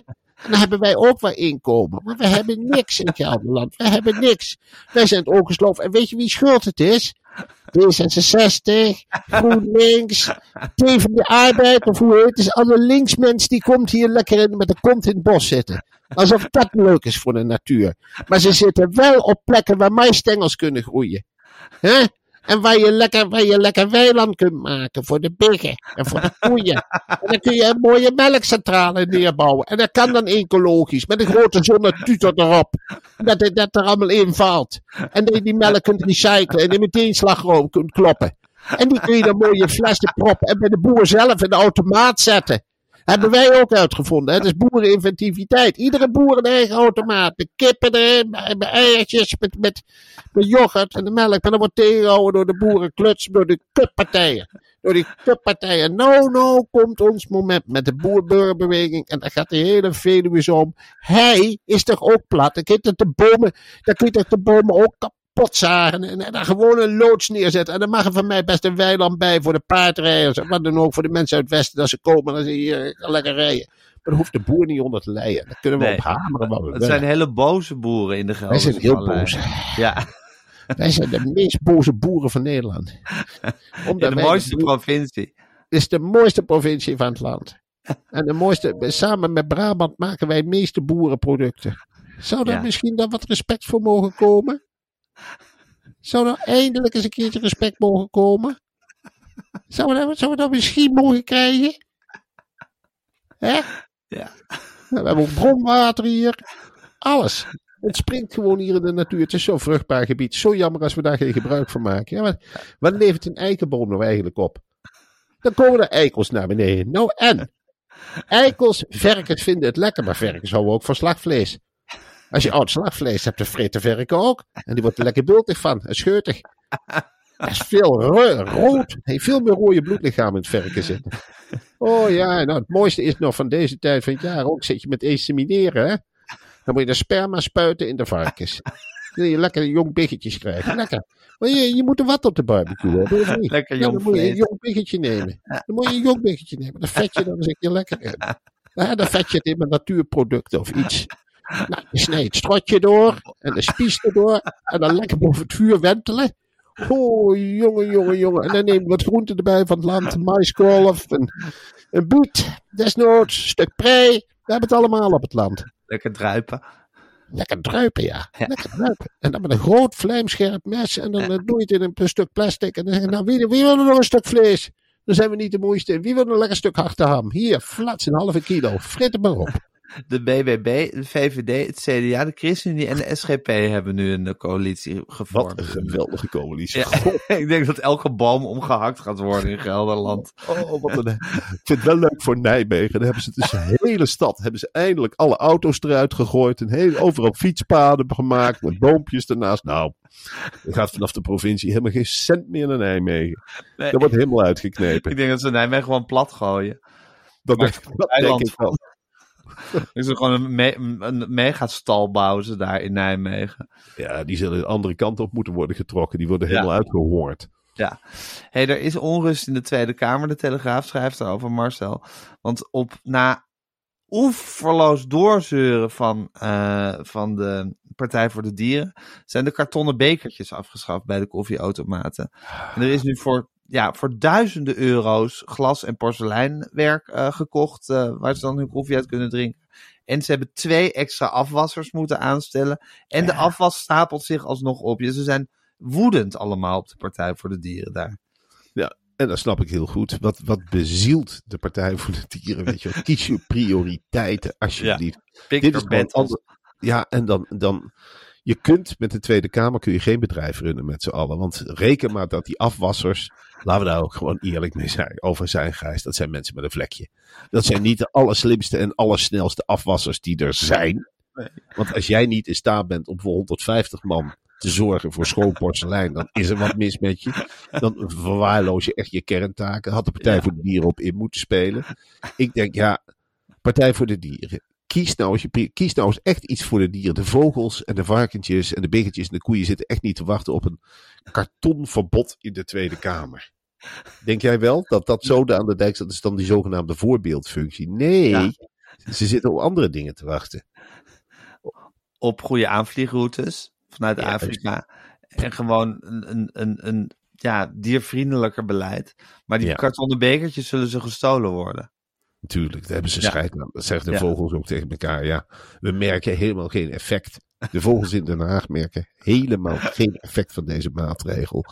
[0.42, 2.00] En dan hebben wij ook wat inkomen.
[2.04, 3.76] Maar we hebben niks in Gelderland.
[3.76, 4.56] We hebben niks.
[4.92, 5.78] Wij zijn het ongesloof.
[5.78, 7.14] En weet je wie schuld het is?
[7.78, 10.30] D66, GroenLinks,
[10.74, 12.52] Tegen de Arbeid, of hoe heet het?
[12.52, 15.84] alle linksmens die komt hier lekker in, met de kont in het bos zitten.
[16.08, 17.94] Alsof dat leuk is voor de natuur.
[18.26, 21.24] Maar ze zitten wel op plekken waar maïsstengels kunnen groeien.
[21.80, 22.04] hè?
[22.40, 26.20] En waar je, lekker, waar je lekker weiland kunt maken voor de biggen en voor
[26.20, 26.84] de koeien.
[27.06, 29.66] En dan kun je een mooie melkcentrale neerbouwen.
[29.66, 32.74] En dat kan dan ecologisch, met een grote zonnetutor erop.
[33.16, 34.78] Dat dat er allemaal in valt.
[35.10, 38.36] En dat je die melk kunt recyclen en die meteen slagroom kunt kloppen.
[38.76, 41.50] En die kun je dan mooi in flessen proppen en bij de boer zelf in
[41.50, 42.62] de automaat zetten.
[43.04, 44.34] Hebben wij ook uitgevonden.
[44.34, 45.76] Dat is boereninventiviteit.
[45.76, 47.32] Iedere boer een eigen automaat.
[47.36, 49.82] Met kippen erin, met met eiertjes, met, met,
[50.32, 51.44] met yoghurt en de melk.
[51.44, 54.60] En dan wordt tegengehouden door de boerenkluts, door de kutpartijen.
[54.80, 55.94] Door die kutpartijen.
[55.94, 59.08] Nou, nou komt ons moment met de boerburgerbeweging.
[59.08, 60.74] En daar gaat de hele Veluwe om.
[60.98, 62.54] Hij is toch ook plat.
[62.54, 65.18] Dan kun je toch de bomen, dan kun je toch de bomen ook kapot
[65.50, 66.04] zagen.
[66.04, 67.74] En, en daar gewoon een loods neerzetten.
[67.74, 70.38] En dan mag er van mij best een weiland bij voor de paardrijders.
[70.38, 71.78] En wat dan ook voor de mensen uit het westen.
[71.78, 73.66] Dat ze komen en ze hier lekker rijden.
[73.68, 75.44] Maar dan hoeft de boer niet onder te leiden.
[75.46, 75.94] Dan kunnen we Nee.
[75.96, 79.06] op hameren wat we het zijn hele boze boeren in de Wij Gelderse zijn heel
[79.06, 79.36] boos.
[79.76, 80.04] Ja,
[80.76, 82.98] Wij zijn de meest boze boeren van Nederland.
[83.88, 85.34] Omdat de wij mooiste provincie.
[85.68, 87.58] is de mooiste provincie van het land.
[88.06, 91.76] En de mooiste, samen met Brabant maken wij de meeste boerenproducten.
[92.18, 92.62] Zou daar Ja.
[92.62, 94.62] misschien dan wat respect voor mogen komen?
[96.00, 98.60] Zou er eindelijk eens een keertje respect mogen komen?
[99.68, 101.84] Zou we dat, zou we dat misschien mogen krijgen?
[103.38, 103.60] Hè?
[104.08, 104.30] Ja.
[104.88, 106.34] We hebben ook bronwater hier.
[106.98, 107.46] Alles.
[107.80, 109.20] Het springt gewoon hier in de natuur.
[109.20, 110.34] Het is zo'n vruchtbaar gebied.
[110.34, 112.16] Zo jammer als we daar geen gebruik van maken.
[112.16, 112.36] Ja, maar
[112.78, 114.58] wat levert een eikenboom nou eigenlijk op?
[115.40, 116.90] Dan komen er eikels naar beneden.
[116.90, 117.52] Nou en?
[118.26, 121.58] Eikels, varkens vinden het lekker, maar varkens houden ook van slagvlees.
[122.30, 124.44] Als je oud slagvlees hebt, dan vreet de ook.
[124.52, 126.40] En die wordt er lekker bultig van en scheutig.
[127.36, 128.96] Dat is veel ro- rood.
[129.02, 131.12] Heeft veel meer rode bloedlichamen in het varken zitten.
[131.78, 134.64] Oh ja, nou het mooiste is nog van deze tijd van het jaar ook.
[134.64, 135.96] Zit je met insemineren, hè?
[136.64, 138.60] Dan moet je de sperma spuiten in de varkens.
[138.62, 138.74] Dan
[139.14, 140.76] wil je lekker jong biggetjes krijgen.
[140.76, 141.04] Lekker.
[141.38, 143.40] Maar je, je moet er wat op de barbecue hebben?
[143.40, 145.40] Lekker Ja, jong dan moet je een jong biggetje nemen.
[145.42, 146.80] Dan moet je een jong biggetje nemen.
[146.80, 148.14] Dan vet je dan een keer lekker in.
[148.74, 151.06] Ja, dan vet je het in met natuurproducten of iets.
[151.50, 154.40] Nou, je snijdt het strotje door en de spies erdoor.
[154.62, 156.34] En dan lekker boven het vuur wentelen.
[156.88, 158.42] Oh, jongen, jongen, jongen.
[158.42, 160.16] En dan neem je wat groenten erbij van het land.
[160.24, 161.30] Maiskool of een,
[161.90, 162.58] een biet.
[162.70, 164.10] Desnoods, een stuk prei.
[164.16, 165.64] We hebben het allemaal op het land.
[165.86, 166.62] Lekker druipen.
[167.30, 168.28] Lekker druipen, ja.
[168.38, 169.10] Lekker druipen.
[169.18, 170.98] En dan met een groot vlijmscherp mes.
[170.98, 172.76] En dan doe je het in een, stuk plastic.
[172.76, 174.70] En dan zeg je, nou, wie, wie wil er nog een stuk vlees?
[175.04, 176.00] Dan zijn we niet de moeiste.
[176.00, 177.32] Wie wil er een lekker stuk achterham?
[177.32, 178.78] Hier, flats, een halve kilo.
[178.78, 179.69] Frit het maar op.
[180.06, 185.02] De BBB, de VVD, het CDA, de ChristenUnie en de SGP hebben nu een coalitie
[185.06, 185.48] gevormd.
[185.48, 186.80] Wat een geweldige coalitie.
[186.80, 190.32] Ja, ik denk dat elke boom omgehakt gaat worden in Gelderland.
[190.50, 191.06] Oh, wat een...
[191.06, 192.92] Ik vind het wel leuk voor Nijmegen.
[192.92, 194.38] Dan hebben ze dus de hele stad.
[194.38, 196.60] Hebben ze eindelijk alle auto's eruit gegooid.
[196.60, 198.62] En heel, overal fietspaden gemaakt.
[198.62, 199.64] Met boompjes ernaast.
[199.64, 199.92] Nou,
[200.64, 203.42] er gaat vanaf de provincie helemaal geen cent meer naar Nijmegen.
[203.76, 205.10] Nee, Dat wordt helemaal uitgeknepen.
[205.10, 206.80] ik denk dat ze Nijmegen gewoon plat gooien.
[207.42, 208.78] Dat, Maar denk, dat denk ik wel.
[209.72, 213.68] Er is er gewoon een, me een megastal bouwen ze daar in Nijmegen.
[213.96, 216.18] Ja, die zullen de andere kant op moeten worden getrokken.
[216.18, 216.54] Die worden Ja.
[216.54, 217.48] helemaal uitgehongerd.
[218.50, 220.28] hey, er is onrust in de Tweede Kamer.
[220.28, 222.04] De Telegraaf schrijft erover, Marcel.
[222.40, 223.48] Want op na
[224.08, 228.92] oeverloos doorzeuren van, eh, van de Partij voor de Dieren...
[229.24, 232.30] zijn de kartonnen bekertjes afgeschaft bij de koffieautomaten.
[232.74, 237.88] En er is nu voor, ja, voor duizenden euro's glas- en porseleinwerk eh, gekocht...
[237.88, 239.68] eh, waar ze dan hun koffie uit kunnen drinken.
[240.04, 242.78] En ze hebben twee extra afwassers moeten aanstellen.
[243.08, 244.98] En de afwas stapelt zich alsnog op.
[244.98, 248.18] Dus ze zijn woedend allemaal op de Partij voor de Dieren daar.
[249.20, 250.16] En dat snap ik heel goed.
[250.20, 252.64] Wat, wat bezielt de Partij voor de Dieren?
[252.64, 253.02] Weet je?
[253.02, 255.18] Kies je prioriteiten, alsjeblieft.
[255.48, 255.84] Pick Dit is
[256.78, 257.92] Ja, en dan, dan.
[258.42, 261.38] Je kunt met de Tweede Kamer kun je geen bedrijf runnen met z'n allen.
[261.38, 263.30] Want reken maar dat die afwassers.
[263.62, 265.22] Laten we daar ook gewoon eerlijk mee zijn.
[265.22, 266.02] Over zijn, Gijs.
[266.02, 267.08] Dat zijn mensen met een vlekje.
[267.50, 271.08] Dat zijn niet de allerslimste en allersnelste afwassers die er zijn.
[271.76, 275.52] Want als jij niet in staat bent om voor 150 man te zorgen voor schoon
[275.52, 277.46] porselein, dan is er wat mis met je.
[277.70, 279.92] Dan verwaarloos je echt je kerntaken.
[279.92, 280.42] Had de Partij Ja.
[280.42, 281.84] voor de Dieren op in moeten spelen.
[282.36, 282.98] Ik denk, ja,
[283.60, 284.62] Partij voor de Dieren.
[284.92, 287.14] Kies nou, eens kies nou eens echt iets voor de dieren.
[287.14, 290.24] De vogels en de varkentjes en de biggetjes en de koeien zitten echt niet te
[290.24, 290.80] wachten op een
[291.32, 293.50] kartonverbod in de Tweede Kamer.
[294.24, 296.06] Denk jij wel dat dat zo aan de dijk staat?
[296.06, 297.88] Dat is dan die zogenaamde voorbeeldfunctie.
[297.90, 298.52] Nee, Ja.
[299.12, 300.64] ze zitten op andere dingen te wachten.
[302.18, 304.88] op goede aanvliegroutes vanuit Ja, Afrika.
[305.20, 309.14] En gewoon een, een, een, een ja, diervriendelijker beleid.
[309.46, 309.74] Maar die Ja.
[309.74, 311.92] kartonnen bekertjes zullen ze gestolen worden.
[312.40, 313.70] Natuurlijk, daar hebben ze scheid aan.
[313.72, 315.24] Dat zeggen de vogels ook tegen elkaar.
[315.24, 315.46] Ja,
[315.80, 317.36] we merken helemaal geen effect.
[317.70, 321.64] De vogels in Den Haag merken helemaal geen effect van deze maatregel.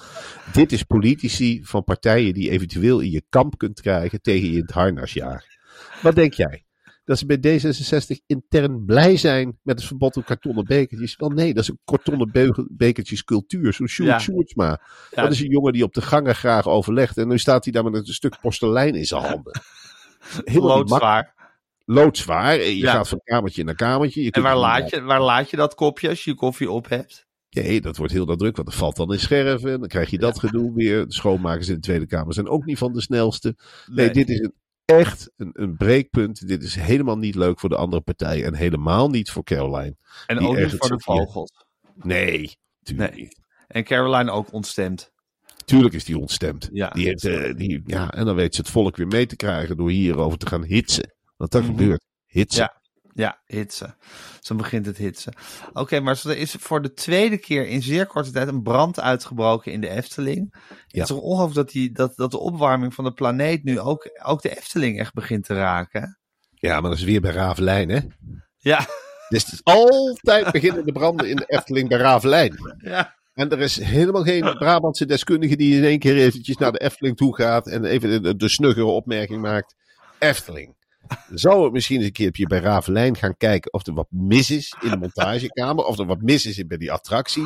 [0.53, 4.63] Dit is politici van partijen die eventueel in je kamp kunt krijgen tegen je in
[4.63, 5.59] het harnasjaar.
[6.03, 6.63] Wat denk jij?
[7.05, 11.17] Dat ze bij D66 intern blij zijn met het verbod op kartonnen bekertjes?
[11.17, 13.73] Wel nee, dat is een kartonnen bekertjes cultuur.
[13.73, 14.19] Zo'n Sjoerd Ja.
[14.19, 14.81] Sjoerdsma.
[15.11, 17.19] Ja, Dat is een jongen die op de gangen graag overlegt.
[17.19, 19.61] En nu staat hij daar met een stuk porselein in zijn handen.
[20.45, 21.35] Helemaal loodzwaar.
[21.85, 22.61] loodzwaar.
[22.61, 22.93] Je Ja.
[22.93, 24.23] gaat van kamertje naar kamertje.
[24.23, 26.89] Je En waar laat, je, waar laat je dat kopje als je je koffie op
[26.89, 27.27] hebt?
[27.51, 29.73] Nee, dat wordt heel nadruk, want dat valt dan in scherven.
[29.73, 31.07] En dan krijg je dat gedoe weer.
[31.07, 33.57] De schoonmakers in de Tweede Kamer zijn ook niet van de snelste.
[33.87, 36.49] Nee, dit is een, echt een, een breekpunt.
[36.49, 38.45] Dit is helemaal niet leuk voor de andere partijen.
[38.47, 39.97] En helemaal niet voor Caroline.
[40.27, 41.53] En ook niet voor de vogels.
[41.95, 42.57] Nee,
[42.95, 43.11] Nee.
[43.15, 43.39] niet.
[43.69, 45.13] En Caroline ook ontstemd.
[45.69, 46.69] Tuurlijk is die ontstemd.
[46.73, 46.89] Ja.
[46.89, 49.77] Die heeft, eh, die, ja, en dan weet ze het volk weer mee te krijgen
[49.77, 51.15] door hierover te gaan hitsen.
[51.37, 51.71] Want dat Mhm.
[51.71, 52.01] gebeurt.
[52.27, 52.63] Hitsen.
[52.63, 52.77] Ja.
[53.15, 53.97] Ja, hitsen.
[54.41, 55.33] Zo begint het hitsen.
[55.73, 59.73] Oké, maar er is voor de tweede keer in zeer korte tijd een brand uitgebroken
[59.73, 60.55] in de Efteling.
[60.69, 61.03] Het Ja.
[61.03, 64.43] is toch ongelooflijk dat, die, dat, dat de opwarming van de planeet nu ook, ook
[64.43, 66.19] de Efteling echt begint te raken.
[66.55, 68.01] Ja, maar dat is weer bij Ravelijn, hè?
[68.59, 68.87] Ja,
[69.29, 72.77] Dus het is altijd beginnen de branden in de Efteling bij Ravelijn.
[72.79, 73.17] ja.
[73.39, 77.17] En er is helemaal geen Brabantse deskundige die in één keer eventjes naar de Efteling
[77.17, 79.75] toe gaat en even de, de snuggere opmerking maakt.
[80.19, 80.77] Efteling.
[81.31, 84.75] Zou het misschien eens een keertje bij Ravelijn gaan kijken of er wat mis is
[84.81, 87.45] in de montagekamer, of er wat mis is bij die attractie.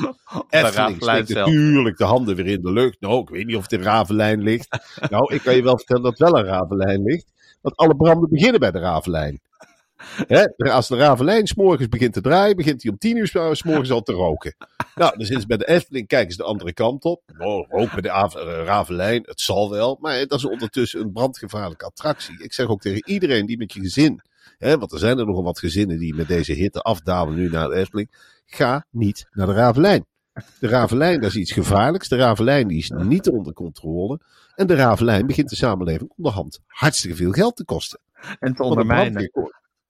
[0.48, 3.00] Efteling steekt natuurlijk de handen weer in de lucht.
[3.00, 4.68] Nou, ik weet niet of het in Ravelijn ligt.
[5.10, 7.32] Nou, ik kan je wel vertellen dat het wel een Ravelijn ligt.
[7.60, 9.40] Want alle branden beginnen bij de Ravelijn.
[10.26, 13.90] Hè, als de Ravelijn s'morgens begint te draaien, begint hij om tien uur s- s'morgens
[13.90, 14.54] al te roken.
[14.94, 17.22] Nou, dan zitten ze bij de Efteling, kijken ze de andere kant op.
[17.38, 19.98] Oh, rook bij de eh, Ravelijn, het zal wel.
[20.00, 22.42] Maar dat is ondertussen een brandgevaarlijke attractie.
[22.42, 24.20] Ik zeg ook tegen iedereen die met je gezin,
[24.58, 27.68] hè, want er zijn er nogal wat gezinnen die met deze hitte afdalen nu naar
[27.68, 28.10] de Efteling.
[28.46, 30.06] Ga niet naar de Ravelijn.
[30.58, 32.08] De Ravelijn, dat is iets gevaarlijks.
[32.08, 34.20] De Ravelijn die is niet onder controle.
[34.54, 38.00] En de Ravelijn begint de samenleving onderhand hartstikke veel geld te kosten.
[38.38, 39.30] En te ondermijnen.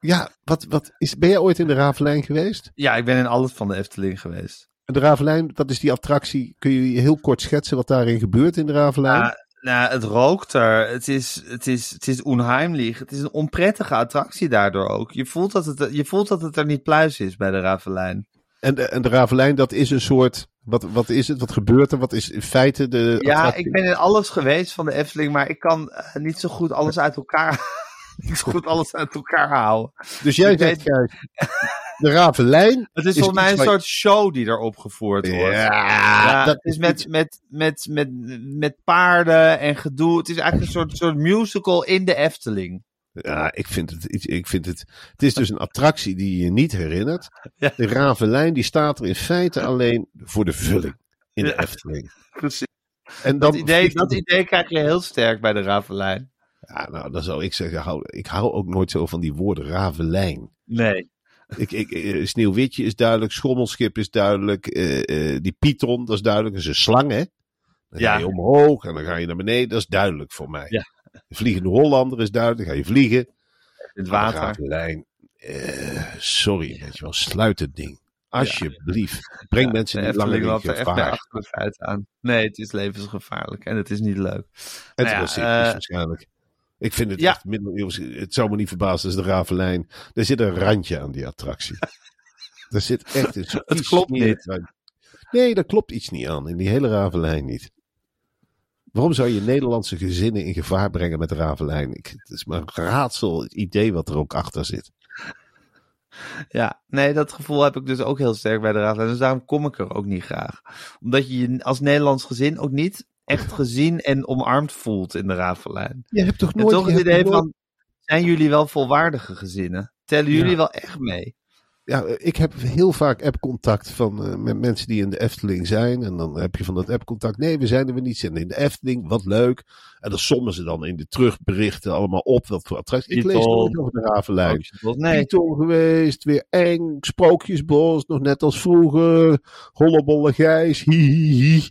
[0.07, 2.71] Ja, wat, wat is, ben jij ooit in de Ravelijn geweest?
[2.75, 4.69] Ja, ik ben in alles van de Efteling geweest.
[4.85, 6.57] De Ravelijn, dat is die attractie.
[6.59, 9.21] Kun je heel kort schetsen wat daarin gebeurt in de Ravelijn?
[9.21, 10.89] Nou, nou, het rookt er.
[10.89, 12.99] Het is, het, is, het is onheimlich.
[12.99, 15.13] Het is een onprettige attractie daardoor ook.
[15.13, 18.27] Je voelt dat het, je voelt dat het er niet pluis is bij de Ravelijn.
[18.61, 20.47] En, de, en de Ravelijn, dat is een soort.
[20.65, 21.41] Wat, wat is het?
[21.41, 21.99] Wat gebeurt er?
[21.99, 23.17] Wat is in feite de.
[23.21, 23.65] Ja, attractie?
[23.65, 26.73] ik ben in alles geweest van de Efteling, maar ik kan eh, niet zo goed
[26.73, 27.61] alles uit elkaar,
[28.37, 29.93] zo goed alles uit elkaar houden.
[30.23, 31.13] Dus jij ik zegt, kijk,
[31.99, 32.89] de Ravelijn.
[32.93, 35.55] Het is, volgens mij een soort show die er opgevoerd wordt.
[35.55, 38.09] Ja, dat is met, met, met, met,
[38.41, 40.19] met paarden en gedoe.
[40.19, 42.83] Het is eigenlijk een soort, soort musical in de Efteling.
[43.13, 44.15] Ja, ik vind het.
[44.15, 44.85] Ik, ik vind het.
[45.11, 47.29] Het is dus een attractie die je niet herinnert.
[47.77, 50.97] De Ravelijn die staat er in feite alleen voor de vulling
[51.35, 51.59] in de.
[51.59, 52.13] Efteling.
[52.31, 52.67] Precies.
[53.23, 56.32] En dan Dat idee, dat idee krijg je heel sterk bij de Ravelijn.
[56.75, 59.65] Ja, nou, dan zou ik zeggen, hou, ik hou ook nooit zo van die woorden
[59.67, 60.51] Ravelijn.
[60.65, 61.11] Nee.
[61.57, 66.23] Ik, ik, eh, Sneeuwwitje is duidelijk, Schommelschip is duidelijk, eh, eh, die Python, dat is
[66.23, 67.23] duidelijk, dat is een slang, hè?
[67.89, 68.13] Dan Ja.
[68.13, 70.67] ga je omhoog en dan ga je naar beneden, dat is duidelijk voor mij.
[70.69, 70.85] Ja.
[71.29, 73.19] De Vliegende Hollander is duidelijk, dan ga je vliegen.
[73.19, 74.41] In het water.
[74.41, 75.07] Ravelijn,
[76.19, 78.01] sorry, weet je wel, sluit het ding.
[78.29, 79.47] Alsjeblieft.
[79.49, 81.27] Breng Ja, mensen niet langer in echt gevaar.
[81.41, 82.07] feiten aan.
[82.21, 84.47] Nee, het is levensgevaarlijk en het is niet leuk.
[84.95, 86.27] Het Nou ja, was eh, waarschijnlijk.
[86.83, 87.31] Ik vind het ja.
[87.31, 87.97] echt middeleeuws.
[87.97, 89.89] Het zou me niet verbazen als de Ravelijn.
[90.13, 91.77] Er zit een randje aan die attractie.
[92.69, 94.45] er zit echt een Het klopt niet.
[94.45, 94.73] randje.
[95.31, 96.49] Nee, daar klopt iets niet aan.
[96.49, 97.71] In die hele Ravelijn niet.
[98.93, 101.95] Waarom zou je Nederlandse gezinnen in gevaar brengen met Ravelijn?
[101.95, 104.91] Ik, het is maar een raadsel, het idee wat er ook achter zit.
[106.49, 109.09] Ja, nee, dat gevoel heb ik dus ook heel sterk bij de Ravelijn.
[109.09, 110.61] Dus daarom kom ik er ook niet graag.
[111.01, 115.35] Omdat je je als Nederlands gezin ook niet echt gezien en omarmd voelt in de
[115.35, 116.05] Ravelijn.
[116.09, 116.73] Je hebt toch En nooit...
[116.75, 117.53] toch het idee nooit- van,
[118.01, 119.93] zijn jullie wel volwaardige gezinnen?
[120.05, 120.57] Tellen jullie Ja.
[120.57, 121.35] wel echt mee?
[121.85, 126.03] Ja, ik heb heel vaak appcontact van eh, met mensen die in de Efteling zijn.
[126.03, 127.39] En dan heb je van dat appcontact.
[127.39, 128.17] Nee, we zijn er weer niet.
[128.19, 129.63] Zijn in de Efteling, wat leuk.
[130.01, 132.47] En dan sommen ze dan in de terugberichten allemaal op.
[132.47, 133.17] Wat voor attracties.
[133.17, 133.57] Ik lees Python.
[133.57, 134.65] nooit over de Ravelijn.
[134.81, 139.39] Nee, Python geweest, weer eng, Sprookjesbos, nog net als vroeger,
[139.73, 141.69] Hollebolle Gijs, hi, hi, hi.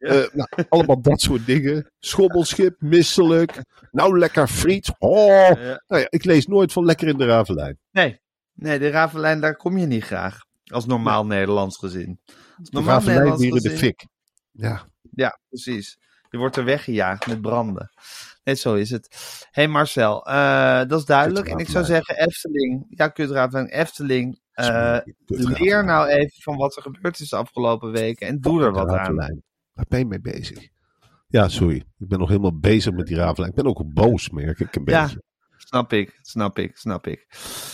[0.00, 0.08] Ja.
[0.08, 1.90] Eh, nou, allemaal dat soort dingen.
[1.98, 4.92] Schobbelschip, misselijk, nou lekker friet.
[4.98, 5.28] Oh.
[5.28, 5.82] Ja.
[5.86, 7.78] Nou ja, ik lees nooit van lekker in de Ravelijn.
[7.90, 8.20] nee.
[8.52, 10.38] nee, de Ravelijn, daar kom je niet graag.
[10.64, 12.20] Als normaal Nederlands gezin.
[12.26, 14.06] Als De normaal Ravelijn Nederlands weer in de fik.
[14.50, 15.98] Ja, Ja, precies.
[16.30, 17.90] Je wordt er weggejaagd met branden.
[18.44, 19.16] Net zo is het.
[19.50, 21.48] hey Marcel, eh, dat is duidelijk.
[21.48, 22.86] En ik zou zeggen, Efteling.
[22.88, 24.40] Ja, kutravelijn, Efteling.
[24.52, 28.26] eh, leer nou even van wat er gebeurd is de afgelopen weken.
[28.26, 29.42] En doe er wat aan.
[29.88, 30.68] Je mee bezig?
[31.28, 31.76] Ja, sorry.
[31.76, 33.50] Ik ben nog helemaal bezig met die Ravelijn.
[33.50, 35.02] Ik ben ook boos, merk ik een Ja.
[35.02, 35.22] beetje.
[35.56, 37.26] Snap ik, snap ik, snap ik.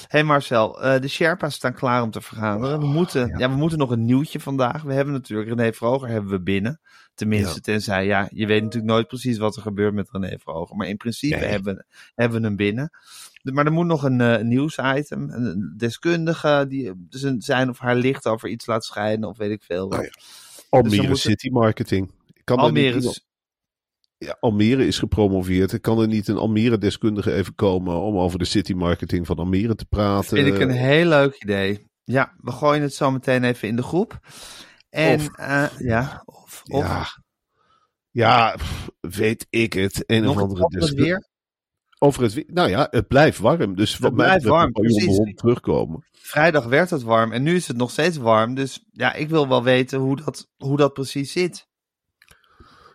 [0.08, 2.80] hey Marcel, eh, de Sherpa's staan klaar om te vergaderen.
[2.80, 3.38] We moeten, ja.
[3.38, 3.50] ja.
[3.50, 4.82] we moeten nog een nieuwtje vandaag.
[4.82, 6.80] We hebben natuurlijk René Vroger hebben we binnen.
[7.14, 7.60] Tenminste, Ja.
[7.60, 10.76] tenzij, ja, je weet natuurlijk nooit precies wat er gebeurt met René Vroger.
[10.76, 11.48] Maar in principe Nee.
[11.48, 12.90] hebben, hebben we hem binnen.
[13.42, 15.30] Maar er moet nog een eh, nieuwsitem.
[15.30, 17.06] Een deskundige die
[17.38, 19.88] zijn of haar licht over iets laat schijnen of weet ik veel.
[19.88, 19.98] wat.
[19.98, 20.10] Oh ja.
[20.68, 22.10] Almere moeten- City Marketing.
[22.44, 23.24] Kan er Almere is
[24.18, 25.72] ja, Almere is gepromoveerd.
[25.72, 29.74] Er kan er niet een Almere-deskundige even komen om over de city marketing van Almere
[29.74, 30.36] te praten?
[30.36, 31.86] Vind ik een heel leuk idee.
[32.04, 34.18] Ja, we gooien het zo meteen even in de groep.
[34.88, 37.06] En Of- eh, ja, of, of Ja,
[38.10, 38.56] ja
[39.00, 40.02] weet ik het.
[40.06, 41.28] Een nog of andere deskundige.
[41.98, 42.44] Over het.
[42.46, 43.74] Nou ja, het blijft warm.
[43.74, 46.06] Dus wat mij warm, onderhand terugkomen.
[46.12, 48.54] Vrijdag werd het warm en nu is het nog steeds warm.
[48.54, 51.66] Dus ja, ik wil wel weten hoe dat, hoe dat precies zit.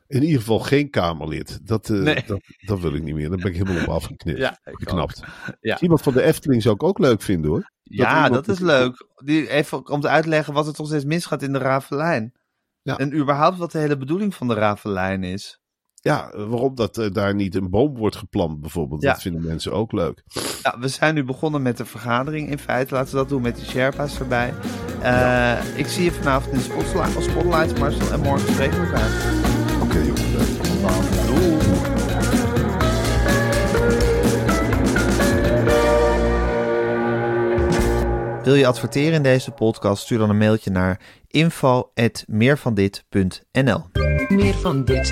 [0.07, 1.59] In ieder geval geen Kamerlid.
[1.67, 2.23] Dat, eh, Nee.
[2.25, 3.29] dat, dat wil ik niet meer.
[3.29, 4.37] Daar ben ik helemaal op afgeknipt.
[4.37, 5.21] Ja, geknapt.
[5.59, 5.79] Ja.
[5.79, 7.71] Iemand van de Efteling zou ik ook leuk vinden hoor.
[7.83, 9.07] Ja, dat is leuk.
[9.15, 12.33] Die even om te uitleggen wat er toch steeds misgaat in de Ravelijn.
[12.81, 12.97] Ja.
[12.97, 15.60] En überhaupt wat de hele bedoeling van de Ravelijn is.
[16.03, 19.01] Ja, waarom dat eh, daar niet een boom wordt geplant bijvoorbeeld.
[19.01, 19.11] Ja.
[19.11, 20.23] Dat vinden mensen ook leuk.
[20.63, 22.93] Ja, we zijn nu begonnen met de vergadering in feite.
[22.93, 24.53] Laten we dat doen met de Sherpa's erbij.
[25.01, 28.11] Eh, Ik zie je vanavond in de Spotlight, Spotlight Marcel.
[28.11, 29.09] En morgen spreken we elkaar.
[29.81, 30.59] Oké jongen, leuk.
[38.43, 40.03] Wil je adverteren in deze podcast?
[40.03, 43.83] Stuur dan een mailtje naar info.meervandit.nl
[44.29, 45.11] Meer van dit.